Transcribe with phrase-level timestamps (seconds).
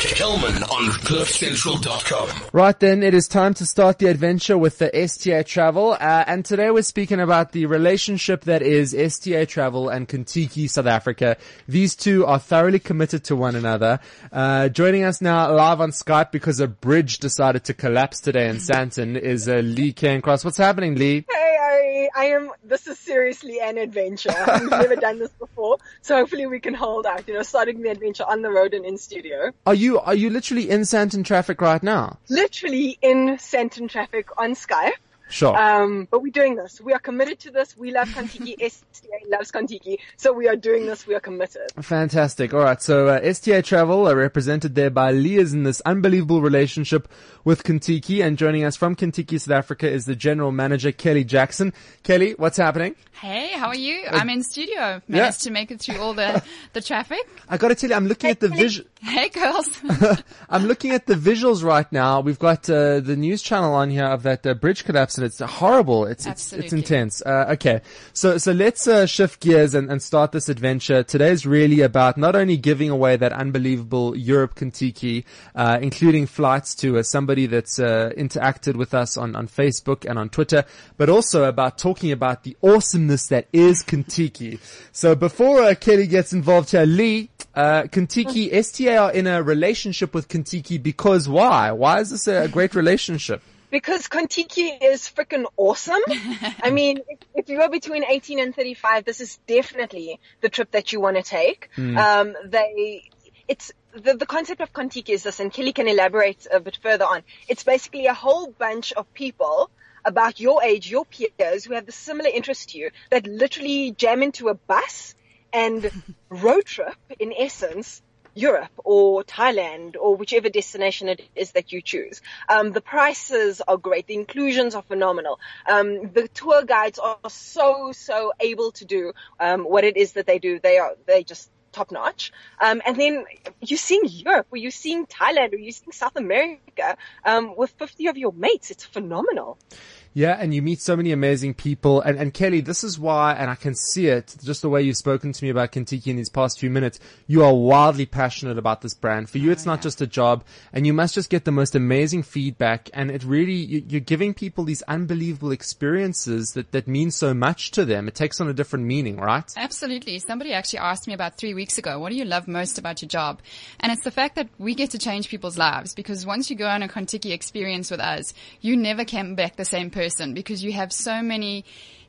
[0.00, 2.28] Kelman on CliffCentral.com.
[2.54, 5.92] Right then, it is time to start the adventure with the STA Travel.
[5.92, 10.86] Uh, and today we're speaking about the relationship that is STA Travel and Contiki South
[10.86, 11.36] Africa.
[11.68, 14.00] These two are thoroughly committed to one another.
[14.32, 18.56] Uh, joining us now live on Skype because a bridge decided to collapse today in
[18.56, 20.46] Sandton is uh, Lee Cairncross.
[20.46, 21.26] What's happening, Lee?
[21.30, 21.49] Hey,
[22.14, 24.34] I, am, this is seriously an adventure.
[24.60, 27.90] We've never done this before, so hopefully we can hold out, you know, starting the
[27.90, 29.52] adventure on the road and in studio.
[29.66, 32.18] Are you, are you literally in Sandton traffic right now?
[32.28, 34.92] Literally in Sandton traffic on Skype.
[35.30, 35.56] Sure.
[35.56, 36.80] Um, but we're doing this.
[36.80, 37.76] We are committed to this.
[37.76, 38.60] We love Contiki.
[38.60, 39.98] STA loves Contiki.
[40.16, 41.06] So we are doing this.
[41.06, 41.70] We are committed.
[41.80, 42.52] Fantastic.
[42.52, 42.82] All right.
[42.82, 47.08] So uh, STA Travel are represented there by Lee is in this unbelievable relationship
[47.44, 51.72] with Contiki and joining us from Contiki South Africa is the general manager Kelly Jackson.
[52.02, 52.96] Kelly, what's happening?
[53.12, 54.04] Hey, how are you?
[54.10, 55.00] I'm in studio.
[55.08, 56.42] Managed to make it through all the,
[56.72, 57.20] the traffic.
[57.48, 58.88] I got to tell you, I'm looking at the visual.
[59.02, 59.66] Hey girls.
[60.50, 62.20] I'm looking at the visuals right now.
[62.20, 65.40] We've got uh, the news channel on here of that uh, bridge collapse, and it's
[65.40, 66.04] horrible.
[66.04, 67.22] It's it's, it's intense.
[67.24, 67.80] Uh, okay,
[68.12, 71.02] so so let's uh, shift gears and, and start this adventure.
[71.02, 76.74] Today is really about not only giving away that unbelievable Europe Contiki, uh, including flights
[76.76, 80.64] to uh, somebody that's interacted with us on on Facebook and on Twitter,
[80.98, 84.60] but also about talking about the awesomeness that is Contiki.
[84.92, 87.30] So before Kelly gets involved here, Lee.
[87.52, 88.48] Uh, Contiki,
[88.90, 91.72] STA are in a relationship with Contiki because why?
[91.72, 93.42] Why is this a great relationship?
[93.70, 96.00] Because Contiki is freaking awesome.
[96.62, 100.72] I mean, if, if, you are between 18 and 35, this is definitely the trip
[100.72, 101.70] that you want to take.
[101.76, 101.96] Mm.
[101.96, 103.08] Um, they,
[103.46, 107.04] it's, the, the concept of Contiki is this, and Kelly can elaborate a bit further
[107.04, 107.22] on.
[107.46, 109.70] It's basically a whole bunch of people
[110.04, 114.22] about your age, your peers, who have the similar interest to you, that literally jam
[114.22, 115.14] into a bus
[115.52, 115.90] and
[116.28, 118.02] road trip, in essence,
[118.34, 122.20] Europe or Thailand or whichever destination it is that you choose.
[122.48, 124.06] Um, the prices are great.
[124.06, 125.40] The inclusions are phenomenal.
[125.68, 130.26] Um, the tour guides are so, so able to do, um, what it is that
[130.26, 130.60] they do.
[130.60, 132.32] They are, they just top notch.
[132.60, 133.24] Um, and then
[133.60, 138.08] you're seeing Europe or you're seeing Thailand or you're seeing South America, um, with 50
[138.08, 138.70] of your mates.
[138.70, 139.58] It's phenomenal.
[140.12, 142.00] Yeah, and you meet so many amazing people.
[142.00, 144.96] And, and Kelly, this is why, and I can see it, just the way you've
[144.96, 146.98] spoken to me about Contiki in these past few minutes,
[147.28, 149.30] you are wildly passionate about this brand.
[149.30, 151.76] For you, it's oh, not just a job, and you must just get the most
[151.76, 152.90] amazing feedback.
[152.92, 157.70] And it really, you, are giving people these unbelievable experiences that, that mean so much
[157.72, 158.08] to them.
[158.08, 159.44] It takes on a different meaning, right?
[159.56, 160.18] Absolutely.
[160.18, 163.08] Somebody actually asked me about three weeks ago, what do you love most about your
[163.08, 163.40] job?
[163.78, 166.66] And it's the fact that we get to change people's lives because once you go
[166.66, 170.64] on a Contiki experience with us, you never come back the same person person because
[170.64, 171.62] you have so many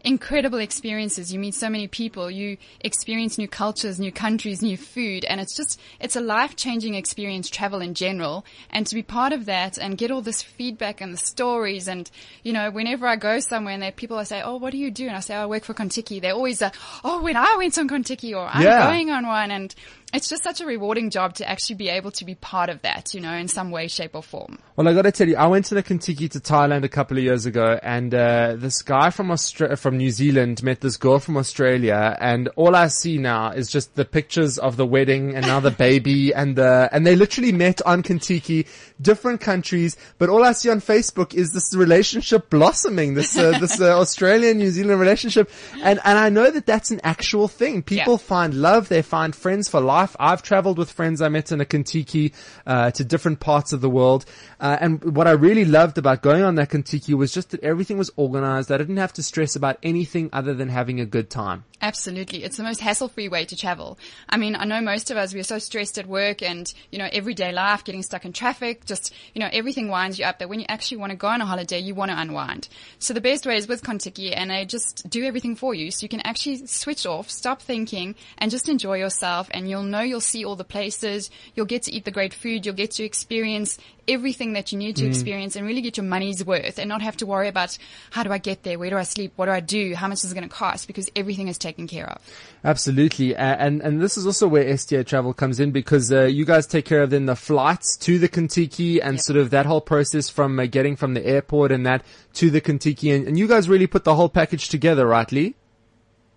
[0.03, 1.31] incredible experiences.
[1.33, 2.31] You meet so many people.
[2.31, 5.25] You experience new cultures, new countries, new food.
[5.25, 8.45] And it's just, it's a life changing experience, travel in general.
[8.71, 11.87] And to be part of that and get all this feedback and the stories.
[11.87, 12.09] And,
[12.43, 14.89] you know, whenever I go somewhere and there people I say, Oh, what do you
[14.89, 15.07] do?
[15.07, 16.21] And I say, oh, I work for Contiki.
[16.21, 16.71] They're always, uh,
[17.03, 18.87] Oh, when I went on Contiki or I'm yeah.
[18.87, 19.51] going on one.
[19.51, 19.75] And
[20.13, 23.13] it's just such a rewarding job to actually be able to be part of that,
[23.13, 24.59] you know, in some way, shape or form.
[24.75, 27.17] Well, I got to tell you, I went to the Contiki to Thailand a couple
[27.17, 31.19] of years ago and, uh, this guy from Austra- from New Zealand met this girl
[31.19, 35.45] from Australia and all I see now is just the pictures of the wedding and
[35.45, 38.67] now the baby and the, and they literally met on Contiki,
[39.01, 43.79] different countries, but all I see on Facebook is this relationship blossoming, this, uh, this
[43.79, 45.49] uh, Australian New Zealand relationship.
[45.81, 47.81] And, and I know that that's an actual thing.
[47.81, 48.17] People yeah.
[48.17, 50.15] find love, they find friends for life life.
[50.19, 52.33] I've traveled with friends I met in a Contiki,
[52.65, 54.25] uh, to different parts of the world.
[54.59, 57.97] Uh, and what I really loved about going on that Contiki was just that everything
[57.97, 58.71] was organized.
[58.71, 61.63] I didn't have to stress about anything other than having a good time.
[61.81, 62.43] Absolutely.
[62.43, 63.97] It's the most hassle-free way to travel.
[64.29, 67.09] I mean, I know most of us, we're so stressed at work and, you know,
[67.11, 70.59] everyday life, getting stuck in traffic, just, you know, everything winds you up that when
[70.59, 72.69] you actually want to go on a holiday, you want to unwind.
[72.99, 75.89] So the best way is with Contiki and they just do everything for you.
[75.89, 80.01] So you can actually switch off, stop thinking and just enjoy yourself and you'll know
[80.01, 81.31] you'll see all the places.
[81.55, 82.65] You'll get to eat the great food.
[82.65, 85.07] You'll get to experience everything that you need to mm.
[85.07, 87.77] experience and really get your money's worth and not have to worry about
[88.09, 88.77] how do I get there?
[88.77, 89.33] Where do I sleep?
[89.35, 89.95] What do I do?
[89.95, 90.87] How much is it going to cost?
[90.87, 92.21] Because everything is taken care of.
[92.63, 93.35] Absolutely.
[93.35, 96.85] and, and this is also where STA travel comes in because, uh, you guys take
[96.85, 99.21] care of then the flights to the Contiki and yep.
[99.21, 102.03] sort of that whole process from uh, getting from the airport and that
[102.33, 105.55] to the Contiki and, and you guys really put the whole package together, right, Lee?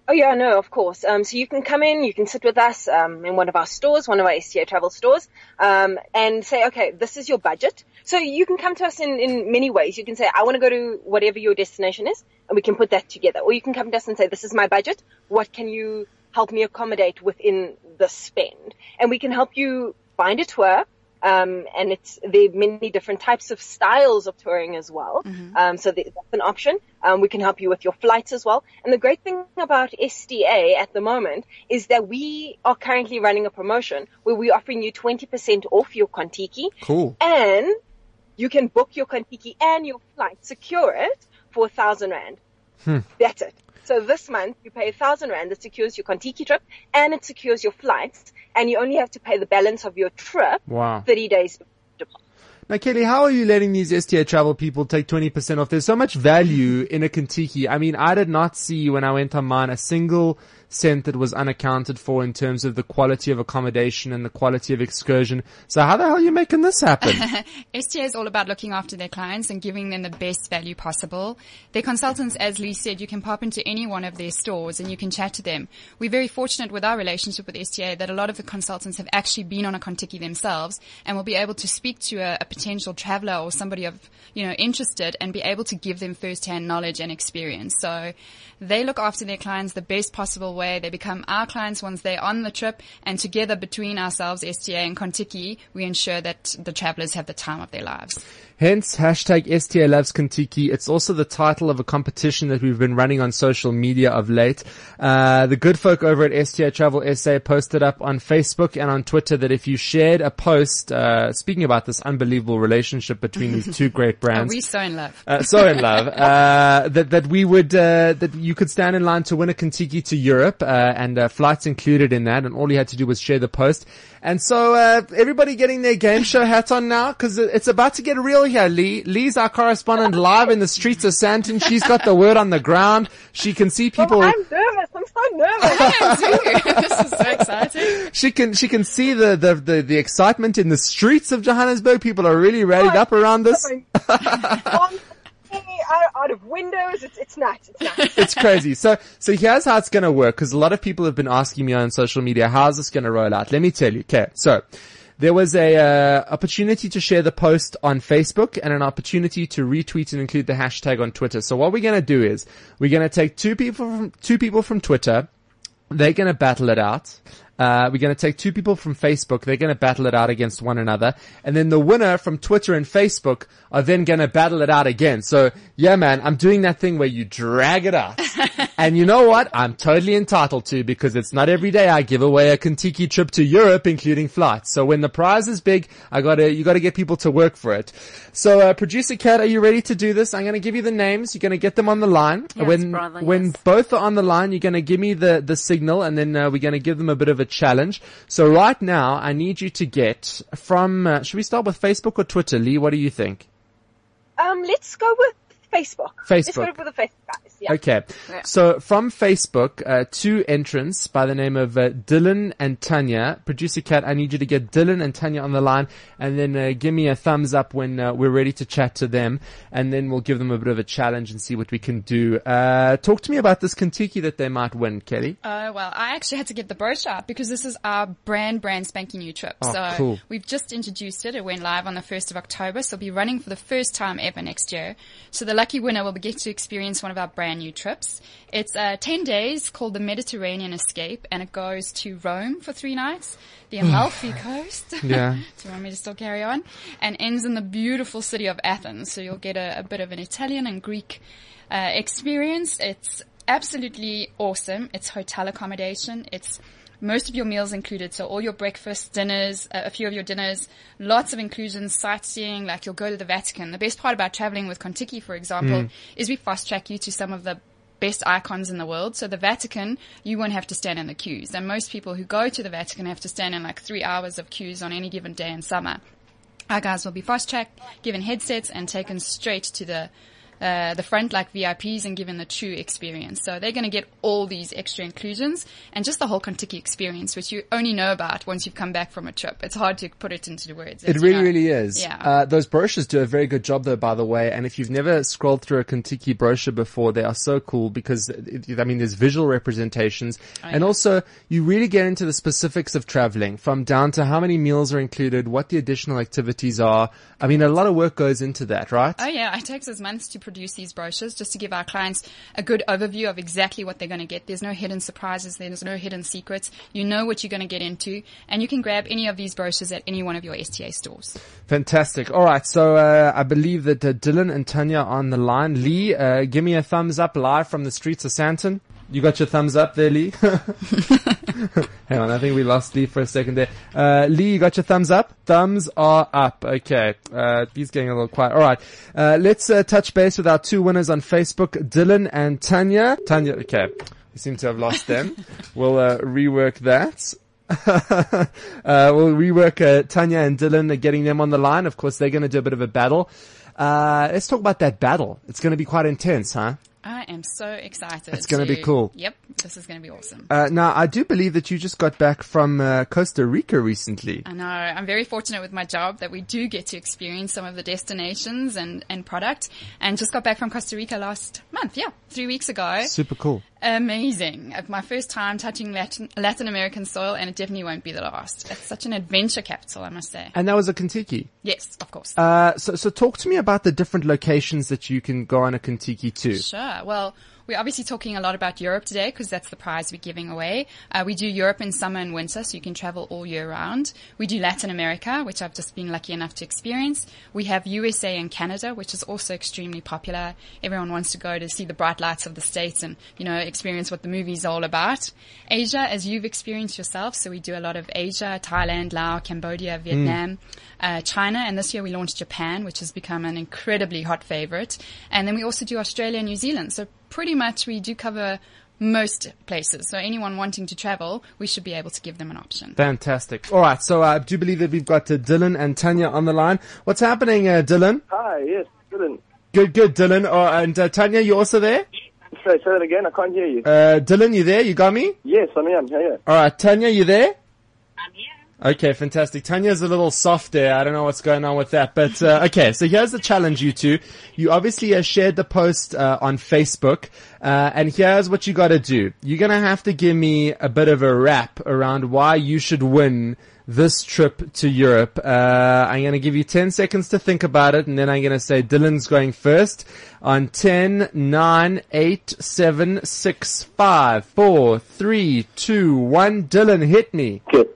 [0.07, 1.03] Oh yeah, no, of course.
[1.03, 3.57] Um, so you can come in, you can sit with us um, in one of
[3.57, 5.27] our stores, one of our STA travel stores,
[5.59, 7.85] um, and say, okay, this is your budget.
[8.05, 9.97] So you can come to us in, in many ways.
[9.97, 12.75] You can say, I want to go to whatever your destination is, and we can
[12.75, 13.41] put that together.
[13.41, 15.03] Or you can come to us and say, this is my budget.
[15.29, 18.75] What can you help me accommodate within the spend?
[19.01, 20.85] And we can help you find a tour,
[21.25, 25.23] Um, and it's, there are many different types of styles of touring as well.
[25.57, 26.79] Um, so that's an option.
[27.03, 28.63] Um, we can help you with your flights as well.
[28.85, 33.47] And the great thing about STA at the moment is that we are currently running
[33.47, 36.69] a promotion where we're offering you 20% off your Contiki.
[36.83, 37.17] Cool.
[37.23, 37.75] And
[38.37, 42.37] you can book your Contiki and your flight, secure it for a thousand rand.
[42.85, 42.99] Hmm.
[43.19, 43.55] That's it.
[43.85, 46.63] So this month you pay a thousand rand that secures your Contiki trip
[46.95, 50.11] and it secures your flights and you only have to pay the balance of your
[50.11, 51.03] trip Wow.
[51.07, 51.59] 30 days.
[52.67, 55.69] Now, Kelly, how are you letting these STA travel people take 20% off?
[55.69, 57.69] There's so much value in a Contiki.
[57.69, 60.39] I mean, I did not see when I went on mine a single
[60.69, 64.75] cent that was unaccounted for in terms of the quality of accommodation and the quality
[64.75, 65.43] of excursion.
[65.69, 67.15] So how the hell are you making this happen?
[67.75, 71.39] STA is all about looking after their clients and giving them the best value possible.
[71.73, 74.91] Their consultants, as Lee said, you can pop into any one of their stores and
[74.91, 75.69] you can chat to them.
[75.99, 79.09] We're very fortunate with our relationship with STA that a lot of the consultants have
[79.13, 82.45] actually been on a Contiki themselves and will be able to speak to a, a
[82.45, 86.67] potential traveler or somebody of, you know, interested and be able to give them first-hand
[86.67, 87.77] knowledge and experience.
[87.79, 88.13] So
[88.61, 90.79] they look after their clients the best possible way.
[90.79, 94.97] They become our clients once they're on the trip and together between ourselves, STA and
[94.97, 98.25] Contiki, we ensure that the travelers have the time of their lives.
[98.57, 100.73] Hence, hashtag STA loves Contiki.
[100.73, 104.31] It's also the title of a competition that we've been running on social media of
[104.31, 104.63] late.
[105.01, 109.03] Uh, the good folk over at STA Travel SA posted up on Facebook and on
[109.03, 113.77] Twitter that if you shared a post, uh, speaking about this unbelievable relationship between these
[113.77, 114.55] two great Are brands.
[114.55, 115.23] we so in love?
[115.27, 119.03] Uh, so in love uh, that that we would uh, that you could stand in
[119.03, 122.55] line to win a Contiki to Europe uh, and uh, flights included in that, and
[122.55, 123.87] all you had to do was share the post.
[124.23, 128.03] And so uh, everybody getting their game show hat on now because it's about to
[128.03, 128.69] get real here.
[128.69, 131.63] Lee Lee's our correspondent live in the streets of Sandton.
[131.63, 133.11] She's got the word on the ground.
[133.33, 134.23] She can see people.
[134.23, 134.91] I'm nervous.
[134.95, 135.81] I'm so nervous.
[135.81, 136.81] I am too.
[136.81, 138.11] this is so exciting.
[138.13, 142.01] She can she can see the, the the the excitement in the streets of Johannesburg.
[142.01, 143.67] People are really rallied up around this.
[146.25, 147.03] Out, of windows.
[147.03, 147.69] It's, it's nuts.
[147.69, 148.19] It's nuts.
[148.19, 148.75] it's crazy.
[148.75, 151.67] So, so here's how it's to work because a lot of people have been asking
[151.67, 153.53] me on social media, how's this to roll out?
[153.53, 154.01] Let me tell you.
[154.01, 154.29] Okay.
[154.35, 154.63] So
[155.19, 159.67] there was a, uh, opportunity to share the post on Facebook and an opportunity to
[159.67, 161.41] retweet and include the hashtag on Twitter.
[161.41, 162.47] So what we're going to do is
[162.79, 165.29] we're going to take two people from, two people from Twitter.
[165.91, 167.21] They're going to battle it out.
[167.59, 169.43] Uh, we're going to take two people from Facebook.
[169.43, 171.15] They're going to battle it out against one another.
[171.45, 174.87] And then the winner from Twitter and Facebook are then going to battle it out
[174.87, 175.23] again.
[175.23, 178.21] So yeah, man, I'm doing that thing where you drag it out.
[178.79, 179.49] and you know what?
[179.53, 183.31] I'm totally entitled to because it's not every day I give away a Contiki trip
[183.33, 184.73] to Europe, including flights.
[184.73, 187.75] So when the prize is big, I gotta, you gotta get people to work for
[187.75, 187.93] it.
[188.37, 190.35] So, uh, producer Kat, are you ready to do this?
[190.35, 191.35] I'm going to give you the names.
[191.35, 192.49] You're going to get them on the line.
[192.57, 193.57] Yes, when, brother, when yes.
[193.63, 196.35] both are on the line, you're going to give me the, the signal and then
[196.35, 198.03] uh, we're going to give them a bit of a challenge.
[198.27, 202.19] So right now, I need you to get from, uh, should we start with Facebook
[202.19, 202.59] or Twitter?
[202.59, 203.47] Lee, what do you think?
[204.37, 205.35] Um, let's go with
[205.73, 206.13] Facebook.
[206.29, 206.79] Let's go Facebook.
[206.79, 207.44] with the Facebook guys.
[207.65, 207.73] Yeah.
[207.73, 208.03] Okay.
[208.45, 213.41] So from Facebook, uh, two entrants by the name of uh, Dylan and Tanya.
[213.47, 215.89] Producer Cat, I need you to get Dylan and Tanya on the line
[216.19, 219.07] and then uh, give me a thumbs up when uh, we're ready to chat to
[219.07, 219.41] them
[219.73, 222.01] and then we'll give them a bit of a challenge and see what we can
[222.01, 222.39] do.
[222.41, 225.37] Uh, talk to me about this Contiki that they might win, Kelly.
[225.43, 228.87] Uh, well, I actually had to get the brochure because this is our brand, brand
[228.87, 229.57] spanking new trip.
[229.63, 230.21] Oh, so cool.
[230.29, 231.35] we've just introduced it.
[231.35, 232.83] It went live on the 1st of October.
[232.83, 234.97] So it'll be running for the first time ever next year.
[235.31, 238.21] So the lucky winner will get to experience one of our brand new trips.
[238.53, 242.95] It's uh, 10 days called the Mediterranean Escape and it goes to Rome for three
[242.95, 243.37] nights,
[243.71, 244.95] the Amalfi Coast.
[245.05, 245.35] Yeah.
[245.35, 246.65] Do you want me to still carry on?
[247.01, 249.13] And ends in the beautiful city of Athens.
[249.13, 251.21] So you'll get a, a bit of an Italian and Greek
[251.71, 252.79] uh, experience.
[252.81, 254.91] It's absolutely awesome.
[254.95, 256.27] It's hotel accommodation.
[256.33, 256.61] It's
[257.05, 258.15] most of your meals included.
[258.15, 260.69] So all your breakfast, dinners, uh, a few of your dinners,
[260.99, 263.71] lots of inclusions, sightseeing, like you'll go to the Vatican.
[263.71, 267.13] The best part about traveling with Contiki, for example, is we fast track you to
[267.13, 267.61] some of the
[268.01, 269.17] best icons in the world.
[269.17, 271.55] So the Vatican, you won't have to stand in the queues.
[271.55, 274.39] And most people who go to the Vatican have to stand in like three hours
[274.39, 275.99] of queues on any given day in summer.
[276.71, 280.11] Our guys will be fast tracked, given headsets, and taken straight to the
[280.61, 283.43] uh, the front like VIPs and given the true experience.
[283.43, 287.37] So they're going to get all these extra inclusions and just the whole Contiki experience,
[287.37, 289.59] which you only know about once you've come back from a trip.
[289.63, 291.05] It's hard to put it into the words.
[291.05, 291.43] It really, know.
[291.43, 292.03] really is.
[292.03, 292.17] Yeah.
[292.17, 294.51] Uh, those brochures do a very good job though, by the way.
[294.51, 298.29] And if you've never scrolled through a Contiki brochure before, they are so cool because,
[298.29, 300.87] it, I mean, there's visual representations and yeah.
[300.87, 304.93] also you really get into the specifics of traveling from down to how many meals
[304.93, 307.11] are included, what the additional activities are.
[307.41, 309.15] I mean, a lot of work goes into that, right?
[309.19, 312.23] Oh yeah, it takes us months to produce these brochures just to give our clients
[312.55, 314.47] a good overview of exactly what they're going to get.
[314.47, 315.57] There's no hidden surprises.
[315.57, 316.71] There's no hidden secrets.
[316.93, 319.55] You know what you're going to get into and you can grab any of these
[319.55, 321.37] brochures at any one of your STA stores.
[321.67, 322.31] Fantastic.
[322.31, 322.65] All right.
[322.67, 325.83] So, uh, I believe that uh, Dylan and Tanya are on the line.
[325.83, 328.81] Lee, uh, give me a thumbs up live from the streets of Sandton.
[329.15, 330.31] You got your thumbs up there, Lee?
[330.41, 333.69] Hang on, I think we lost Lee for a second there.
[333.95, 335.33] Uh, Lee, you got your thumbs up?
[335.47, 336.65] Thumbs are up.
[336.65, 337.15] Okay.
[337.33, 338.55] Uh, Lee's getting a little quiet.
[338.55, 338.81] Alright.
[339.15, 343.17] Uh, let's, uh, touch base with our two winners on Facebook, Dylan and Tanya.
[343.25, 343.87] Tanya, okay.
[344.33, 345.37] We seem to have lost them.
[345.77, 347.35] we'll, uh, rework that.
[348.85, 351.87] uh, we'll rework, uh, Tanya and Dylan, uh, getting them on the line.
[351.87, 353.31] Of course, they're going to do a bit of a battle.
[353.77, 355.39] Uh, let's talk about that battle.
[355.47, 356.75] It's going to be quite intense, huh?
[357.05, 358.35] I am so excited.
[358.35, 359.13] It's gonna be cool.
[359.15, 359.37] Yep.
[359.63, 360.47] This is going to be awesome.
[360.51, 364.43] Uh, now, I do believe that you just got back from uh, Costa Rica recently.
[364.45, 364.65] I know.
[364.65, 367.83] I'm very fortunate with my job that we do get to experience some of the
[367.83, 369.71] destinations and, and product
[370.01, 371.97] and just got back from Costa Rica last month.
[371.97, 372.09] Yeah.
[372.29, 373.05] Three weeks ago.
[373.07, 373.63] Super cool.
[373.85, 374.75] Amazing.
[374.89, 378.71] My first time touching Latin, Latin American soil and it definitely won't be the last.
[378.71, 380.51] It's such an adventure capital, I must say.
[380.55, 381.49] And that was a Contiki.
[381.63, 382.33] Yes, of course.
[382.39, 385.75] Uh, so, so talk to me about the different locations that you can go on
[385.75, 386.57] a Contiki to.
[386.57, 387.05] Sure.
[387.05, 390.51] Well, we're obviously talking a lot about Europe today because that's the prize we're giving
[390.51, 390.87] away.
[391.11, 394.13] Uh, we do Europe in summer and winter, so you can travel all year round.
[394.37, 397.27] We do Latin America, which I've just been lucky enough to experience.
[397.53, 400.55] We have USA and Canada, which is also extremely popular.
[400.83, 403.57] Everyone wants to go to see the bright lights of the States and, you know,
[403.57, 405.31] experience what the movie's all about.
[405.71, 409.99] Asia, as you've experienced yourself, so we do a lot of Asia, Thailand, Laos, Cambodia,
[409.99, 410.59] Vietnam,
[411.01, 414.99] uh, China, and this year we launched Japan, which has become an incredibly hot favorite.
[415.31, 416.93] And then we also do Australia and New Zealand.
[416.93, 418.61] So pretty much we do cover
[419.01, 420.09] most places.
[420.09, 422.95] So anyone wanting to travel, we should be able to give them an option.
[422.95, 423.73] Fantastic.
[423.73, 424.01] All right.
[424.01, 426.79] So I do believe that we've got uh, Dylan and Tanya on the line.
[427.03, 428.23] What's happening, uh, Dylan?
[428.29, 429.41] Hi, yes, Dylan.
[429.73, 430.47] Good, good, Dylan.
[430.49, 432.07] Oh, and uh, Tanya, you also there?
[432.63, 433.27] Sorry, say that again.
[433.27, 433.83] I can't hear you.
[433.83, 434.83] Uh, Dylan, you there?
[434.83, 435.33] You got me?
[435.43, 436.07] yes, I am.
[436.07, 436.37] Yeah, yeah.
[436.47, 437.49] All right, Tanya, you there?
[438.17, 438.54] I'm here.
[438.85, 439.65] Okay, fantastic.
[439.65, 440.95] Tanya's a little soft there.
[440.95, 442.93] I don't know what's going on with that, but uh, okay.
[442.93, 444.19] So here's the challenge, you two.
[444.57, 447.31] You obviously uh, shared the post uh, on Facebook,
[447.63, 449.33] uh, and here's what you got to do.
[449.43, 453.03] You're gonna have to give me a bit of a rap around why you should
[453.03, 453.57] win
[453.89, 455.41] this trip to Europe.
[455.43, 458.61] Uh, I'm gonna give you 10 seconds to think about it, and then I'm gonna
[458.61, 460.07] say Dylan's going first
[460.43, 466.65] on 10, 9, 8, 7, 6, 5, 4, 3, 2, 1.
[466.65, 467.63] Dylan, hit me.
[467.73, 467.94] Okay.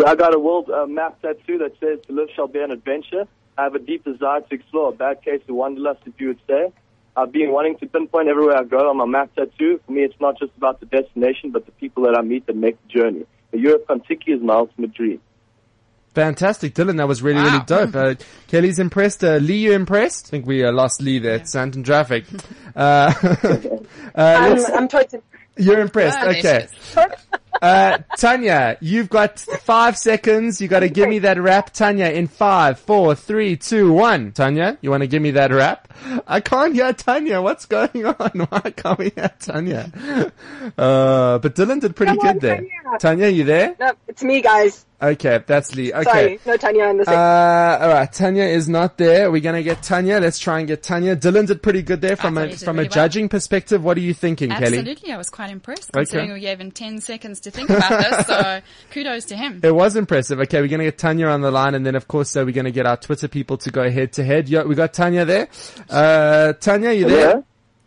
[0.00, 2.70] So I got a world uh, map tattoo that says "To live shall be an
[2.70, 3.28] adventure."
[3.58, 6.40] I have a deep desire to explore a bad case of wanderlust, if you would
[6.46, 6.72] say.
[7.14, 9.78] I've been wanting to pinpoint everywhere I go on my map tattoo.
[9.84, 12.56] For me, it's not just about the destination, but the people that I meet that
[12.56, 13.26] make the journey.
[13.50, 15.20] The Europe Contiki is my ultimate dream.
[16.14, 16.96] Fantastic, Dylan.
[16.96, 17.94] That was really, really dope.
[17.94, 18.14] Uh,
[18.48, 19.22] Kelly's impressed.
[19.22, 20.28] Uh, Lee, you impressed?
[20.28, 22.24] I think we uh, lost Lee there at Sandton traffic.
[22.76, 23.78] Uh, uh,
[24.14, 25.20] I'm, I'm totally.
[25.56, 26.18] you're impressed.
[26.20, 26.68] Ah, Okay.
[27.62, 30.60] Uh, Tanya, you've got five seconds.
[30.60, 34.32] You got to give me that rap, Tanya, in five, four, three, two, one.
[34.32, 35.92] Tanya, you want to give me that rap?
[36.26, 37.42] I can't hear Tanya.
[37.42, 38.30] What's going on?
[38.48, 39.90] Why can't we hear Tanya?
[40.78, 42.56] Uh, but Dylan did pretty Come on, good there.
[42.56, 42.98] Tanya.
[42.98, 43.76] Tanya, you there?
[43.78, 44.84] No, it's me, guys.
[45.02, 45.94] Okay, that's Lee.
[45.94, 46.02] Okay.
[46.04, 47.18] Sorry, no Tanya in the second.
[47.18, 49.30] Uh, alright, Tanya is not there.
[49.30, 50.18] We're gonna get Tanya.
[50.20, 51.16] Let's try and get Tanya.
[51.16, 52.94] Dylan did pretty good there from a, he did from a really well.
[52.94, 53.82] judging perspective.
[53.82, 54.76] What are you thinking, Kelly?
[54.78, 55.12] Absolutely.
[55.12, 56.00] I was quite impressed Okay.
[56.00, 58.26] considering we gave him 10 seconds to think about this.
[58.26, 59.60] So kudos to him.
[59.62, 60.38] It was impressive.
[60.40, 62.70] Okay, we're gonna get Tanya on the line and then of course, uh, we're gonna
[62.70, 64.50] get our Twitter people to go head to head.
[64.50, 65.48] Yo, we got Tanya there.
[65.88, 67.36] Uh, Tanya, you there?
[67.36, 67.42] Yeah,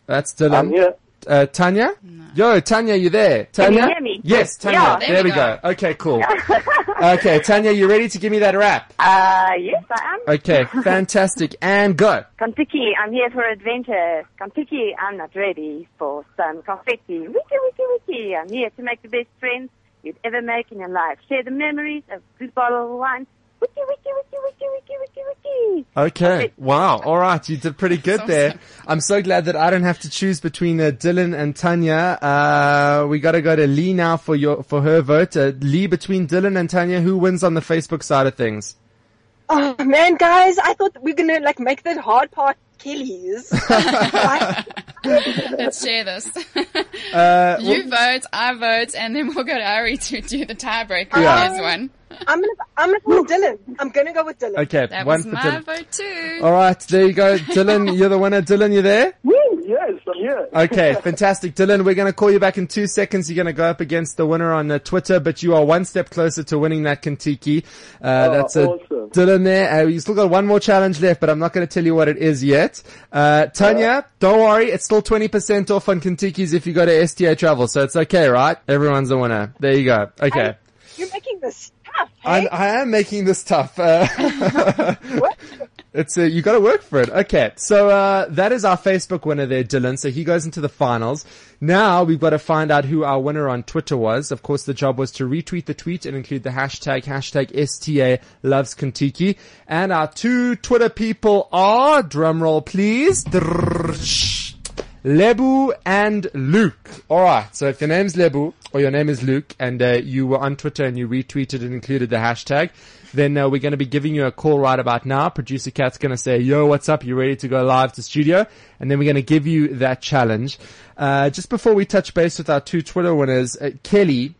[0.08, 0.54] That's Dylan.
[0.56, 0.96] I'm here.
[1.28, 1.92] Uh, Tanya?
[2.36, 3.46] Yo, Tanya, you there?
[3.52, 3.86] Tanya?
[3.88, 4.20] hear me?
[4.24, 4.80] Yes, Tanya.
[4.80, 5.00] Yeah.
[5.00, 5.60] There, There we we go.
[5.62, 5.70] go.
[5.70, 6.24] Okay, cool.
[7.04, 8.92] okay, Tanya, you ready to give me that rap?
[8.98, 10.36] Uh, yes, I am.
[10.36, 11.56] Okay, fantastic.
[11.62, 12.24] And go.
[12.42, 14.24] Contiki, I'm here for adventure.
[14.42, 17.20] Contiki, I'm not ready for some confetti.
[17.20, 18.36] Wiki, wiki, wiki.
[18.36, 19.70] I'm here to make the best friends
[20.02, 21.20] you'd ever make in your life.
[21.30, 23.28] Share the memories of good bottle of wine.
[23.62, 24.33] Wiki, wiki, wiki,
[24.72, 25.86] wiki, wiki, wiki, wiki.
[25.98, 26.34] Okay.
[26.36, 26.54] Okay.
[26.58, 27.00] Wow.
[27.00, 27.48] All right.
[27.50, 28.48] You did pretty good That's there.
[28.50, 28.60] awesome.
[28.88, 32.18] I'm so glad that I don't have to choose between uh, Dylan and Tanya.
[32.22, 35.36] Uh, we got to go to Lee now for your for her vote.
[35.38, 38.76] Uh, Lee, between Dylan and Tanya, who wins on the Facebook side of things?
[39.50, 43.52] Oh man, guys, I thought we were gonna like make the hard part Kelly's.
[45.04, 46.30] Let's share this.
[47.14, 51.18] Uh, you vote, I vote, and then we'll go to Ari to do the tiebreaker.
[51.18, 51.48] Yeah.
[51.50, 51.92] Here's one.
[52.28, 53.58] I'm gonna, I'm gonna go with Dylan.
[53.80, 54.58] I'm gonna go with Dylan.
[54.64, 54.88] okay.
[54.88, 55.64] That one was for my Dylan.
[55.66, 56.40] vote too.
[56.44, 56.80] All right.
[56.80, 57.38] There you go.
[57.38, 58.42] Dylan, you're the winner.
[58.42, 59.14] Dylan, you there?
[59.24, 59.34] Woo!
[59.66, 60.50] yes, I'm here.
[60.54, 61.56] Okay, fantastic.
[61.56, 63.30] Dylan, we're going to call you back in two seconds.
[63.30, 65.86] You're going to go up against the winner on uh, Twitter, but you are one
[65.86, 67.64] step closer to winning that Contiki.
[68.02, 69.10] Uh, Oh, that's awesome.
[69.10, 69.72] Dylan there.
[69.72, 71.96] Uh, you still got one more challenge left, but I'm not going to tell you
[71.96, 72.82] what it is yet.
[73.12, 74.66] Uh, Tanya, don't worry.
[74.72, 77.68] It's still 20% off on Contiki's if you go to STA Travel.
[77.68, 78.58] So it's okay, right?
[78.68, 79.54] Everyone's a winner.
[79.60, 80.12] There you go.
[80.22, 80.56] Okay.
[80.98, 81.72] You're making this
[82.26, 82.48] I, hey?
[82.50, 83.78] I am making this tough.
[83.80, 84.08] Uh,
[85.20, 85.38] What?
[85.94, 87.10] it's uh, you got to work for it.
[87.10, 89.98] Okay, so uh, that is our Facebook winner there, Dylan.
[89.98, 91.26] So he goes into the finals.
[91.62, 94.32] Now we've got to find out who our winner on Twitter was.
[94.32, 98.20] Of course, the job was to retweet the tweet and include the hashtag hashtag STA
[98.42, 99.38] loves Contiki.
[99.68, 103.24] And our two Twitter people are drumroll please.
[105.04, 106.90] Lebu and Luke.
[107.10, 110.40] Alright, so if your name's Lebu or your name is Luke and uh, you were
[110.40, 112.72] on Twitter and you retweeted and included the hashtag,
[113.14, 115.30] then uh, we're going to be giving you a call right about now.
[115.30, 117.06] Producer Cat's going to say, yo, what's up?
[117.06, 118.48] You ready to go live to studio?
[118.80, 120.58] And then we're going to give you that challenge.
[120.98, 124.34] Uh, just before we touch base with our two Twitter winners, uh, Kelly,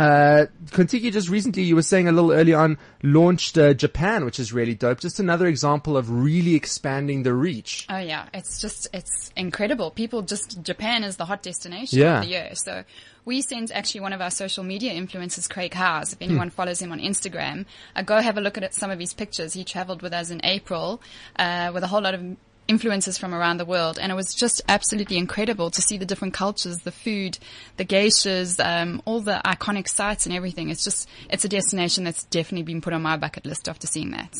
[0.00, 4.38] uh, Contiki just recently, you were saying a little earlier on, launched uh, Japan, which
[4.40, 5.00] is really dope.
[5.00, 7.86] Just another example of really expanding the reach.
[7.90, 9.90] Oh yeah, it's just it's incredible.
[9.90, 12.18] People just Japan is the hot destination Yeah.
[12.18, 12.50] of the year.
[12.54, 12.84] So
[13.24, 16.12] we sent actually one of our social media influencers, Craig Howes.
[16.14, 19.12] If anyone follows him on Instagram, uh, go have a look at some of his
[19.12, 19.52] pictures.
[19.52, 21.02] He traveled with us in April
[21.36, 22.22] uh, with a whole lot of
[22.70, 26.34] influencers from around the world, and it was just absolutely incredible to see the different
[26.34, 27.38] cultures, the food,
[27.76, 30.70] the geishas, um, all the iconic sites and everything.
[30.70, 34.12] It's just it's a destination that's definitely been put on my bucket list after seeing
[34.12, 34.32] that.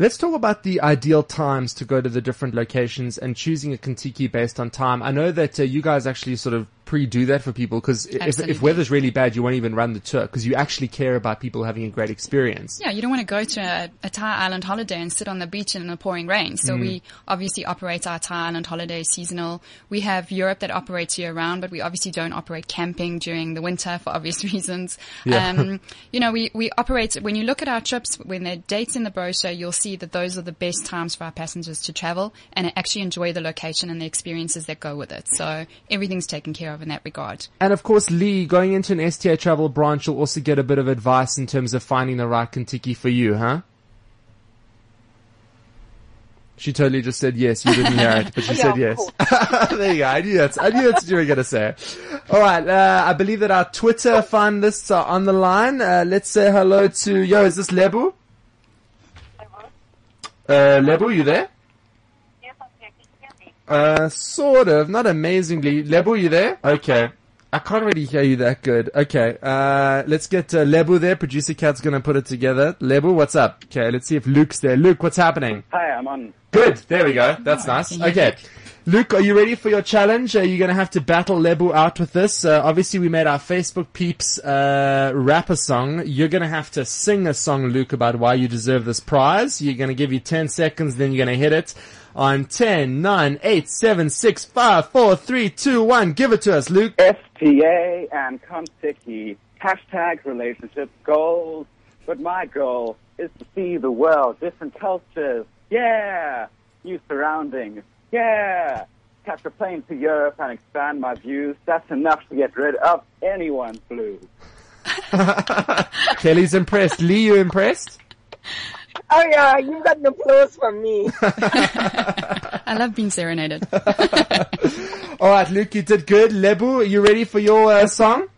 [0.00, 3.76] Let's talk about the ideal times to go to the different locations and choosing a
[3.76, 5.02] Contiki based on time.
[5.02, 8.40] I know that uh, you guys actually sort of pre-do that for people because if,
[8.40, 11.38] if weather's really bad, you won't even run the tour because you actually care about
[11.38, 12.80] people having a great experience.
[12.82, 15.38] Yeah, you don't want to go to a, a Thai island holiday and sit on
[15.38, 16.56] the beach in the pouring rain.
[16.56, 19.62] So we obviously operate our Thai island holiday seasonal.
[19.90, 23.60] We have Europe that operates year round, but we obviously don't operate camping during the
[23.60, 24.96] winter for obvious reasons.
[25.26, 25.48] Yeah.
[25.48, 28.96] Um, you know, we, we operate, when you look at our trips, when they're dates
[28.96, 31.92] in the brochure, you'll see that those are the best times for our passengers to
[31.92, 35.26] travel and actually enjoy the location and the experiences that go with it.
[35.28, 37.46] So everything's taken care of in that regard.
[37.60, 40.78] And of course, Lee, going into an STA travel branch, you'll also get a bit
[40.78, 43.62] of advice in terms of finding the right Contiki for you, huh?
[46.58, 47.64] She totally just said yes.
[47.64, 49.10] You didn't hear it, but she Yeah, said yes.
[49.70, 50.06] there you go.
[50.06, 51.74] I knew that's, I knew that's what you were going to say.
[52.30, 52.66] All right.
[52.66, 55.80] Uh, I believe that our Twitter finalists are on the line.
[55.80, 58.12] Uh, let's say hello to, yo, is this Lebu?
[60.48, 61.48] Uh, Lebu, you there?
[62.42, 62.68] Yeah, I'm
[63.38, 63.52] here.
[63.68, 65.82] Uh, sort of, not amazingly.
[65.82, 66.58] Lebu, you there?
[66.64, 67.10] Okay.
[67.50, 68.90] I can't really hear you that good.
[68.94, 71.16] Okay, uh, let's get uh, Lebu there.
[71.16, 72.76] Producer Cat's gonna put it together.
[72.80, 73.64] Lebu, what's up?
[73.64, 74.76] Okay, let's see if Luke's there.
[74.76, 75.64] Luke, what's happening?
[75.72, 76.34] Hi, I'm on.
[76.50, 77.36] Good, there we go.
[77.40, 77.98] That's nice.
[77.98, 78.36] Okay.
[78.88, 80.34] Luke, are you ready for your challenge?
[80.34, 82.46] Are you gonna have to battle Lebu out with this?
[82.46, 86.04] Uh, obviously we made our Facebook peeps, uh, rap a song.
[86.06, 89.60] You're gonna have to sing a song, Luke, about why you deserve this prize.
[89.60, 91.74] You're gonna give you 10 seconds, then you're gonna hit it
[92.16, 96.12] on 10, 9, 8, 7, 6, 5, 4, 3, 2, 1.
[96.14, 96.94] Give it to us, Luke.
[96.98, 99.36] STA and Contiki.
[99.60, 101.66] Hashtag relationship goals.
[102.06, 105.44] But my goal is to see the world, different cultures.
[105.68, 106.46] Yeah.
[106.84, 107.82] New surroundings.
[108.12, 108.84] Yeah.
[109.24, 111.56] Catch a plane to Europe and expand my views.
[111.66, 114.22] That's enough to get rid of anyone's blues.
[116.18, 117.00] Kelly's impressed.
[117.00, 118.00] Lee, you impressed?
[119.10, 121.08] Oh yeah, you got an applause from me.
[121.22, 123.66] I love being serenaded.
[125.20, 126.32] All right, Luke, you did good.
[126.32, 128.28] Lebu, are you ready for your uh, song?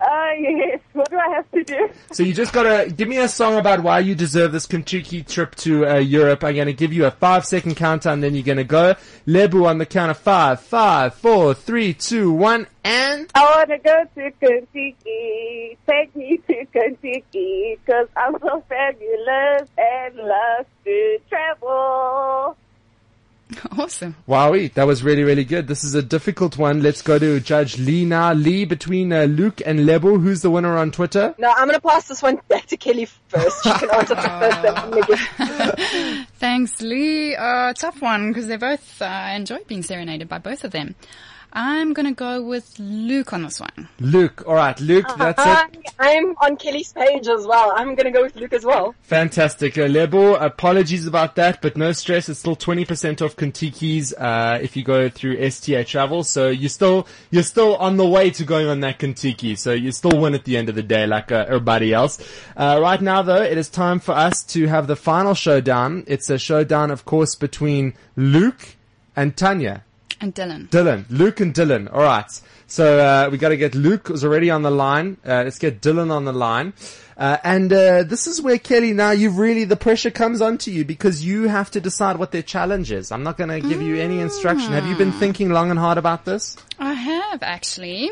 [0.00, 0.69] Uh, yes.
[1.00, 1.88] What do I have to do?
[2.12, 5.54] So you just gotta give me a song about why you deserve this Contiki trip
[5.56, 6.44] to uh, Europe.
[6.44, 8.96] I'm gonna give you a five second countdown, then you're gonna go.
[9.26, 13.78] Lebu on the count of five, five, four, three, two, one, and I want to
[13.78, 15.78] go to Contiki.
[15.88, 22.58] Take me to Contiki, cause I'm so fabulous and love to travel.
[23.78, 24.16] awesome.
[24.28, 25.66] wowie, that was really, really good.
[25.66, 26.82] This is a difficult one.
[26.82, 28.32] Let's go to Judge Lee now.
[28.32, 31.34] Lee, between uh, Luke and Lebo, who's the winner on Twitter?
[31.38, 33.62] No, I'm gonna pass this one back to Kelly first.
[33.64, 34.62] She can answer first.
[34.62, 37.36] Then I'm gonna give Thanks, Lee.
[37.36, 40.94] Uh, tough one because they both uh, enjoy being serenaded by both of them.
[41.52, 43.88] I'm gonna go with Luke on this one.
[43.98, 44.44] Luke.
[44.46, 45.94] All right, Luke, that's I, it.
[45.98, 47.72] I'm on Kelly's page as well.
[47.74, 48.94] I'm gonna go with Luke as well.
[49.02, 49.76] Fantastic.
[49.76, 52.28] Uh, Lebo, apologies about that, but no stress.
[52.28, 56.22] It's still 20% off Contiki's, uh, if you go through STA travel.
[56.22, 59.58] So you're still, you're still on the way to going on that Contiki.
[59.58, 62.18] So you still win at the end of the day, like uh, everybody else.
[62.56, 66.04] Uh, right now though, it is time for us to have the final showdown.
[66.06, 68.76] It's a showdown, of course, between Luke
[69.16, 69.84] and Tanya.
[70.20, 70.68] And Dylan.
[70.68, 71.90] Dylan, Luke and Dylan.
[71.92, 72.30] All right.
[72.66, 75.16] So uh, we got to get Luke who's already on the line.
[75.26, 76.74] Uh, let's get Dylan on the line.
[77.16, 80.84] Uh, and uh, this is where Kelly, now you really the pressure comes onto you
[80.84, 83.12] because you have to decide what their challenge is.
[83.12, 84.72] I'm not going to give you any instruction.
[84.72, 86.56] Have you been thinking long and hard about this?
[86.78, 88.10] I have actually.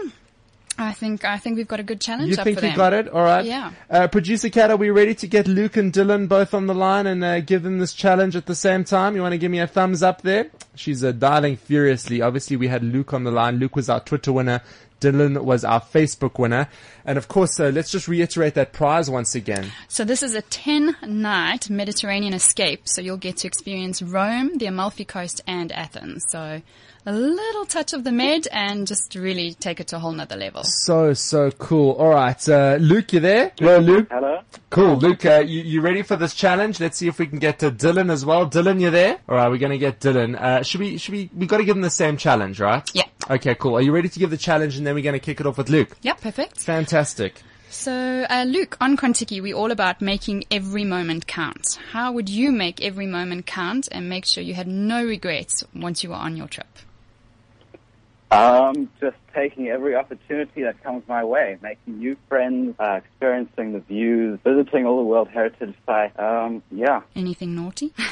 [0.78, 3.08] I think I think we've got a good challenge You up think you got it?
[3.08, 3.44] All right.
[3.44, 3.72] Yeah.
[3.90, 7.06] Uh, Producer Kat, are we ready to get Luke and Dylan both on the line
[7.06, 9.16] and uh, give them this challenge at the same time?
[9.16, 10.50] You want to give me a thumbs up there?
[10.76, 12.22] She's uh, dialing furiously.
[12.22, 13.56] Obviously, we had Luke on the line.
[13.56, 14.62] Luke was our Twitter winner.
[15.00, 16.68] Dylan was our Facebook winner.
[17.04, 19.72] And of course, uh, let's just reiterate that prize once again.
[19.88, 22.88] So this is a 10 night Mediterranean escape.
[22.88, 26.26] So you'll get to experience Rome, the Amalfi Coast and Athens.
[26.30, 26.60] So
[27.06, 30.36] a little touch of the Med and just really take it to a whole nother
[30.36, 30.64] level.
[30.64, 31.92] So, so cool.
[31.92, 32.48] All right.
[32.48, 33.52] Uh, Luke, you there?
[33.58, 34.08] Hello, Luke.
[34.10, 34.40] Hello?
[34.68, 34.96] Cool.
[34.96, 36.80] Luke, uh, you, you ready for this challenge?
[36.80, 38.48] Let's see if we can get to Dylan as well.
[38.48, 39.18] Dylan, you there?
[39.28, 39.48] All right.
[39.48, 40.38] We're going to get Dylan.
[40.38, 42.86] Uh, should we, should we, we got to give him the same challenge, right?
[42.92, 43.04] Yeah.
[43.30, 43.76] Okay, cool.
[43.76, 45.58] Are you ready to give the challenge and then we're going to kick it off
[45.58, 45.96] with Luke?
[46.00, 46.60] Yeah, perfect.
[46.60, 47.42] Fantastic.
[47.68, 47.92] So,
[48.30, 51.78] uh, Luke, on Contiki, we're all about making every moment count.
[51.92, 56.02] How would you make every moment count and make sure you had no regrets once
[56.02, 56.66] you were on your trip?
[58.30, 63.80] Um, just taking every opportunity that comes my way, making new friends, uh, experiencing the
[63.80, 66.18] views, visiting all the World Heritage sites.
[66.18, 67.02] Um, yeah.
[67.14, 67.92] Anything naughty?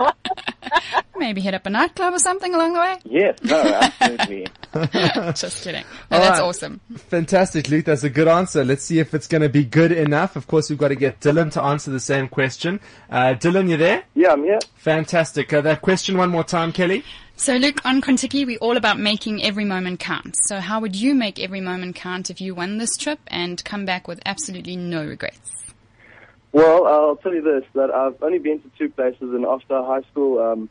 [1.18, 2.98] Maybe hit up a nightclub or something along the way?
[3.04, 3.60] Yes, no,
[4.00, 4.46] absolutely.
[5.32, 5.84] Just kidding.
[6.10, 6.46] No, that's right.
[6.46, 6.80] awesome.
[6.96, 7.84] Fantastic, Luke.
[7.86, 8.64] That's a good answer.
[8.64, 10.36] Let's see if it's going to be good enough.
[10.36, 12.80] Of course, we've got to get Dylan to answer the same question.
[13.10, 14.04] Uh, Dylan, you there?
[14.14, 14.58] Yeah, I'm here.
[14.76, 15.52] Fantastic.
[15.52, 17.04] Uh, that question one more time, Kelly.
[17.38, 20.34] So, Luke, on Contiki, we're all about making every moment count.
[20.46, 23.84] So, how would you make every moment count if you won this trip and come
[23.84, 25.50] back with absolutely no regrets?
[26.52, 30.00] Well, I'll tell you this, that I've only been to two places, and after high
[30.10, 30.70] school, um,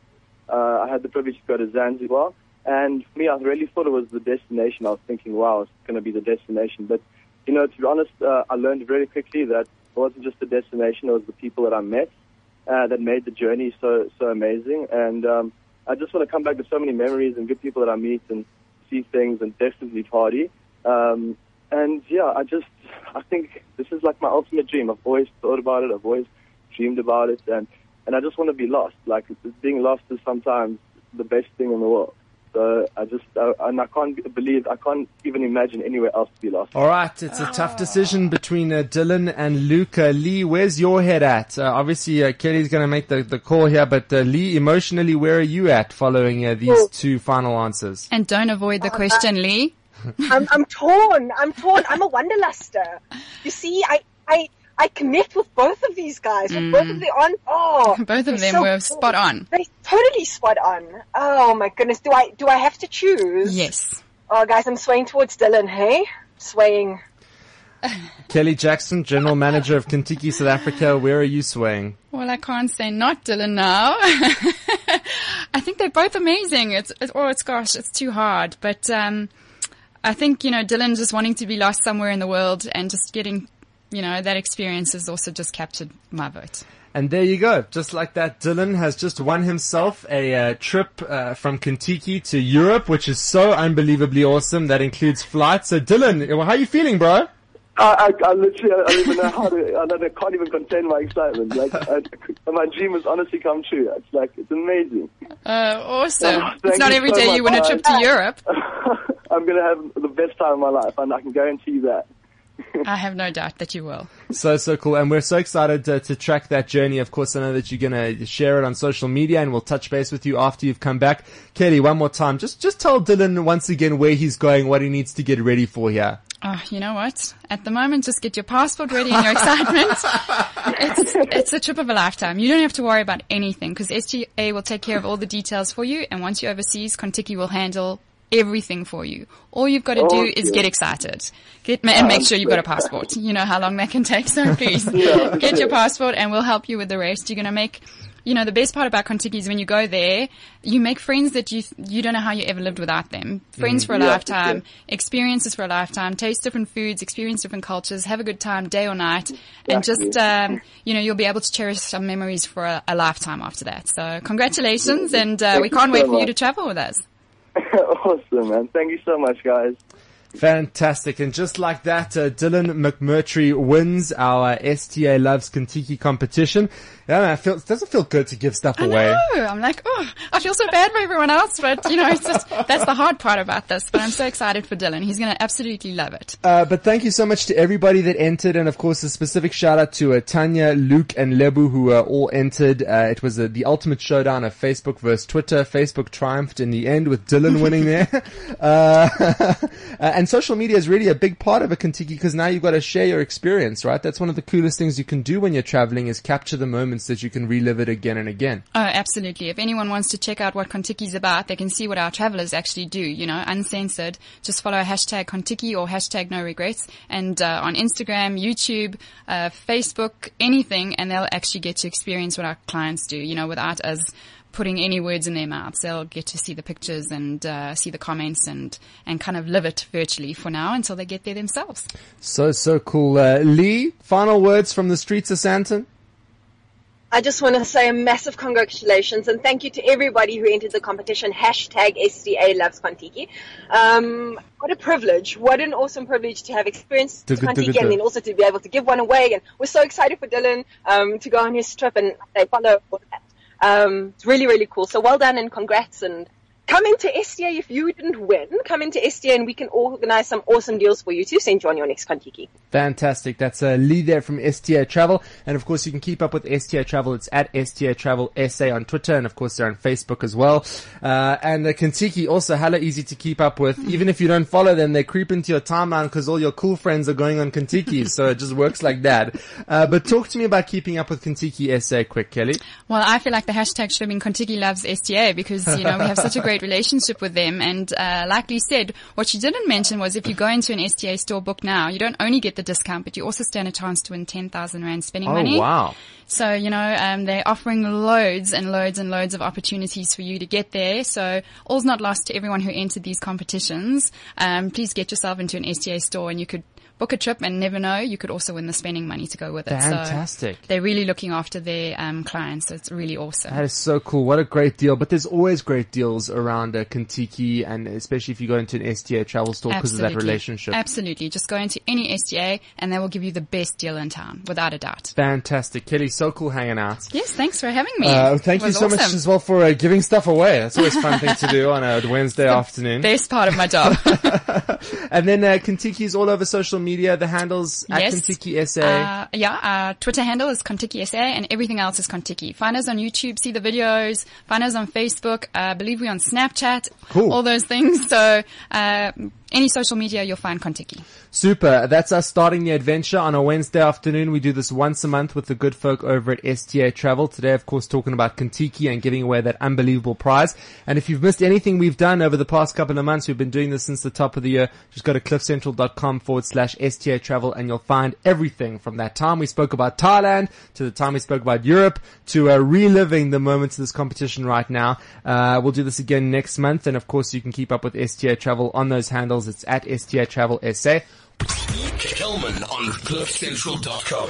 [0.54, 2.34] I had the privilege to go to Zanzibar.
[2.66, 4.88] And for me, I really thought it was the destination.
[4.88, 6.86] I was thinking, wow, it's going to be the destination.
[6.88, 7.02] But,
[7.46, 10.48] you know, to be honest, uh, I learned very quickly that it wasn't just the
[10.48, 12.10] destination, it was the people that I met
[12.68, 14.88] uh, that made the journey so, so amazing.
[14.92, 15.52] And um,
[15.86, 17.96] I just want to come back with so many memories and good people that I
[17.96, 18.46] meet and
[18.90, 20.50] see things and definitely party.
[20.86, 21.38] Um,
[21.72, 22.68] and yeah, I just,
[23.14, 24.90] I think this is like my ultimate dream.
[24.90, 25.92] I've always thought about it.
[25.92, 26.26] I've always
[26.76, 27.42] dreamed about it.
[27.48, 27.68] And,
[28.06, 28.96] and I just want to be lost.
[29.06, 29.26] Like
[29.62, 30.80] being lost is sometimes
[31.14, 32.14] the best thing in the world.
[32.54, 36.42] So I just, uh, and I can't believe, I can't even imagine anywhere else to
[36.42, 36.74] be lost.
[36.74, 39.98] All right, it's a tough decision between uh, Dylan and Luke.
[39.98, 41.60] Uh, Lee, where's your head at?
[41.60, 45.16] Uh, obviously, uh, Kelly's going to make the, the call here, but uh, Lee, emotionally,
[45.16, 48.08] where are you at following uh, these Well- two final answers?
[48.10, 49.76] And don't avoid the question, Lee.
[50.32, 51.34] I'm, I'm torn.
[51.38, 51.84] I'm torn.
[51.90, 53.00] I'm a wanderluster.
[53.44, 56.54] You see, I, I, I connect with both of these guys.
[56.54, 57.36] With both of the on.
[57.48, 58.84] Oh, Both of them so were good.
[58.84, 59.48] spot on.
[59.50, 60.86] They're totally spot on.
[61.14, 62.00] Oh my goodness.
[62.02, 63.58] Do I, do I have to choose?
[63.58, 64.04] Yes.
[64.30, 65.68] Oh guys, I'm swaying towards Dylan.
[65.70, 66.06] Hey,
[66.38, 67.00] swaying.
[68.28, 71.96] Kelly Jackson, General Manager of Contiki, South Africa, where are you swaying?
[72.12, 73.96] Well, I can't say not Dylan now.
[75.54, 76.72] I think they're both amazing.
[76.72, 78.58] It's, it's oh, it's gosh, it's too hard.
[78.62, 79.30] But um,
[80.04, 82.90] I think you know Dylan just wanting to be lost somewhere in the world and
[82.90, 83.48] just getting,
[83.96, 86.64] you know, that experience has also just captured my vote.
[86.94, 87.66] And there you go.
[87.72, 92.40] Just like that, Dylan has just won himself a uh, trip uh, from Contiki to
[92.40, 94.68] Europe, which is so unbelievably awesome.
[94.68, 95.70] That includes flights.
[95.70, 97.28] So, Dylan, how are you feeling, bro?
[97.78, 100.48] I, I, I literally, I don't even know how to, I, don't, I can't even
[100.48, 101.54] contain my excitement.
[101.54, 102.02] Like, I,
[102.50, 103.92] my dream has honestly come true.
[103.98, 105.10] It's like, it's amazing.
[105.46, 106.42] Uh, awesome!
[106.42, 108.00] Oh, it's not you every so day you win a trip to.
[108.00, 108.40] Europe.
[109.32, 112.06] I'm gonna have the best time of my life, and I can guarantee you that.
[112.86, 114.08] I have no doubt that you will.
[114.32, 114.96] So, so cool.
[114.96, 117.00] And we're so excited to, to track that journey.
[117.00, 119.62] Of course, I know that you're going to share it on social media and we'll
[119.62, 121.26] touch base with you after you've come back.
[121.54, 122.38] Kelly, one more time.
[122.38, 125.66] Just, just tell Dylan once again where he's going, what he needs to get ready
[125.66, 126.20] for here.
[126.44, 127.34] Oh, you know what?
[127.50, 129.98] At the moment, just get your passport ready and your excitement.
[130.80, 132.38] it's, it's a trip of a lifetime.
[132.38, 135.26] You don't have to worry about anything because STA will take care of all the
[135.26, 136.06] details for you.
[136.12, 138.00] And once you're overseas, Contiki will handle
[138.32, 139.28] everything for you.
[139.52, 141.30] All you've got to do is get excited.
[141.64, 143.16] Get ma- and make sure you've got a passport.
[143.16, 146.70] You know how long that can take, so please get your passport and we'll help
[146.70, 147.30] you with the rest.
[147.30, 147.82] You're going to make
[148.26, 150.28] you know, the best part about Contiki is when you go there,
[150.64, 153.42] you make friends that you you don't know how you ever lived without them.
[153.52, 154.70] Friends for a Yeah, lifetime, sure.
[154.88, 158.88] experiences for a lifetime, taste different foods, experience different cultures, have a good time day
[158.88, 159.32] or night,
[159.70, 162.96] and just um, you know you'll be able to cherish some memories for a, a
[162.96, 163.88] lifetime after that.
[163.90, 167.00] So congratulations, and uh, we can't wait for you to travel with us.
[168.06, 168.68] awesome, man.
[168.70, 169.76] Thank you so much, guys.
[170.38, 171.20] Fantastic.
[171.20, 176.70] And just like that, uh, Dylan McMurtry wins our STA Loves Contiki competition.
[177.08, 179.16] Yeah, man, it, feels, it doesn't feel good to give stuff I away.
[179.36, 179.46] know.
[179.46, 182.50] I'm like, oh, I feel so bad for everyone else, but you know, it's just,
[182.50, 183.88] that's the hard part about this.
[183.92, 185.04] But I'm so excited for Dylan.
[185.04, 186.36] He's going to absolutely love it.
[186.44, 189.54] Uh, but thank you so much to everybody that entered, and of course a specific
[189.54, 192.82] shout out to uh, Tanya, Luke, and Lebu who uh, all entered.
[192.82, 195.64] Uh, it was uh, the ultimate showdown of Facebook versus Twitter.
[195.64, 198.24] Facebook triumphed in the end with Dylan winning there.
[198.60, 199.10] Uh,
[200.26, 202.72] and social media is really a big part of a Contiki because now you've got
[202.72, 204.02] to share your experience, right?
[204.02, 206.66] That's one of the coolest things you can do when you're traveling is capture the
[206.66, 208.64] moments that you can relive it again and again.
[208.74, 209.50] Oh, absolutely.
[209.50, 212.56] If anyone wants to check out what Contiki's about, they can see what our travelers
[212.56, 214.18] actually do, you know, uncensored.
[214.42, 220.32] Just follow hashtag Contiki or hashtag no regrets and uh, on Instagram, YouTube, uh, Facebook,
[220.40, 224.00] anything, and they'll actually get to experience what our clients do, you know, without us
[224.56, 225.82] putting any words in their mouths.
[225.82, 229.48] They'll get to see the pictures and uh, see the comments and, and kind of
[229.48, 231.86] live it virtually for now until they get there themselves.
[232.22, 233.18] So, so cool.
[233.18, 235.86] Uh, Lee, final words from the streets of Sandton.
[237.12, 240.72] I just want to say a massive congratulations and thank you to everybody who entered
[240.72, 241.32] the competition.
[241.32, 243.30] Hashtag STA loves Contiki.
[243.70, 245.38] Um, what a privilege.
[245.38, 247.82] What an awesome privilege to have experienced Dugga, dugga, Contiki dugga.
[247.82, 249.32] and then also to be able to give one away.
[249.34, 252.82] And we're so excited for Dylan, um, to go on his trip and they follow
[252.92, 253.22] all that.
[253.66, 254.86] Um, it's really, really cool.
[254.86, 256.30] So well done and congrats and
[256.76, 258.48] come into STA if you didn't win.
[258.66, 261.70] Come into STA and we can organize some awesome deals for you to send you
[261.70, 262.50] on your next Contiki.
[262.72, 263.38] Fantastic.
[263.38, 265.24] That's uh, Lee there from STA Travel.
[265.46, 267.14] And of course, you can keep up with STA Travel.
[267.14, 269.16] It's at STA Travel SA on Twitter.
[269.16, 270.66] And of course, they're on Facebook as well.
[271.02, 273.80] Uh, and uh, Contiki also hella easy to keep up with.
[273.88, 276.76] Even if you don't follow them, they creep into your timeline because all your cool
[276.76, 278.10] friends are going on Contiki.
[278.16, 279.40] so it just works like that.
[279.66, 282.56] Uh, but talk to me about keeping up with Contiki SA quick, Kelly.
[282.90, 285.98] Well, I feel like the hashtag should have been Contiki loves STA because, you know,
[285.98, 287.62] we have such a great relationship with them.
[287.62, 290.80] And, uh, like Lee said, what she didn't mention was if you go into an
[290.80, 293.72] STA store book now, you don't only get the discount, but you also stand a
[293.72, 295.60] chance to win 10,000 Rand spending Oh, money.
[295.60, 295.94] wow.
[296.28, 300.40] So, you know, um, they're offering loads and loads and loads of opportunities for you
[300.40, 301.04] to get there.
[301.04, 304.12] So all's not lost to everyone who entered these competitions.
[304.38, 306.64] Um, please get yourself into an STA store and you could
[306.98, 309.52] book a trip and never know, you could also win the spending money to go
[309.54, 309.72] with it.
[309.72, 310.56] Fantastic.
[310.58, 312.68] So they're really looking after their um, clients.
[312.68, 313.54] So it's really awesome.
[313.54, 314.26] That is so cool.
[314.26, 314.96] What a great deal.
[314.96, 318.86] But there's always great deals around uh, Contiki and especially if you go into an
[318.86, 320.74] STA travel store because of that relationship.
[320.74, 321.30] Absolutely.
[321.30, 324.44] Just go into any STA and they will give you the best deal in town,
[324.48, 325.14] without a doubt.
[325.16, 325.86] Fantastic.
[325.86, 327.14] Kelly, so cool hanging out.
[327.14, 328.08] Yes, thanks for having me.
[328.08, 330.60] Uh, thank you so much as well for uh, giving stuff away.
[330.60, 333.02] That's always a fun thing to do on a Wednesday afternoon.
[333.02, 333.98] Best part of my job.
[335.12, 336.85] And then uh, Contiki's all over social media.
[336.86, 338.16] Media, the handles at Yes.
[338.16, 338.82] Contiki SA.
[338.82, 342.56] Uh, yeah, our Twitter handle is Contiki SA and everything else is Contiki.
[342.56, 344.26] Find us on YouTube, see the videos.
[344.48, 345.46] Find us on Facebook.
[345.54, 346.90] Uh, I believe we're on Snapchat.
[347.10, 347.34] Cool.
[347.34, 348.08] All those things.
[348.08, 349.12] So, uh,
[349.56, 351.02] any social media, you'll find Contiki.
[351.32, 351.88] Super.
[351.88, 354.32] That's us starting the adventure on a Wednesday afternoon.
[354.32, 357.28] We do this once a month with the good folk over at STA Travel.
[357.28, 360.56] Today, of course, talking about Contiki and giving away that unbelievable prize.
[360.86, 363.50] And if you've missed anything we've done over the past couple of months, we've been
[363.50, 364.70] doing this since the top of the year.
[364.92, 369.40] Just go to cliffcentral.com forward slash STA Travel and you'll find everything from that time
[369.40, 373.40] we spoke about Thailand to the time we spoke about Europe to uh, reliving the
[373.40, 374.98] moments of this competition right now.
[375.24, 376.88] Uh, we'll do this again next month.
[376.88, 379.45] And of course, you can keep up with STA Travel on those handles.
[379.48, 381.00] It's at STA Travel SA.
[381.42, 384.30] On CliffCentral.com.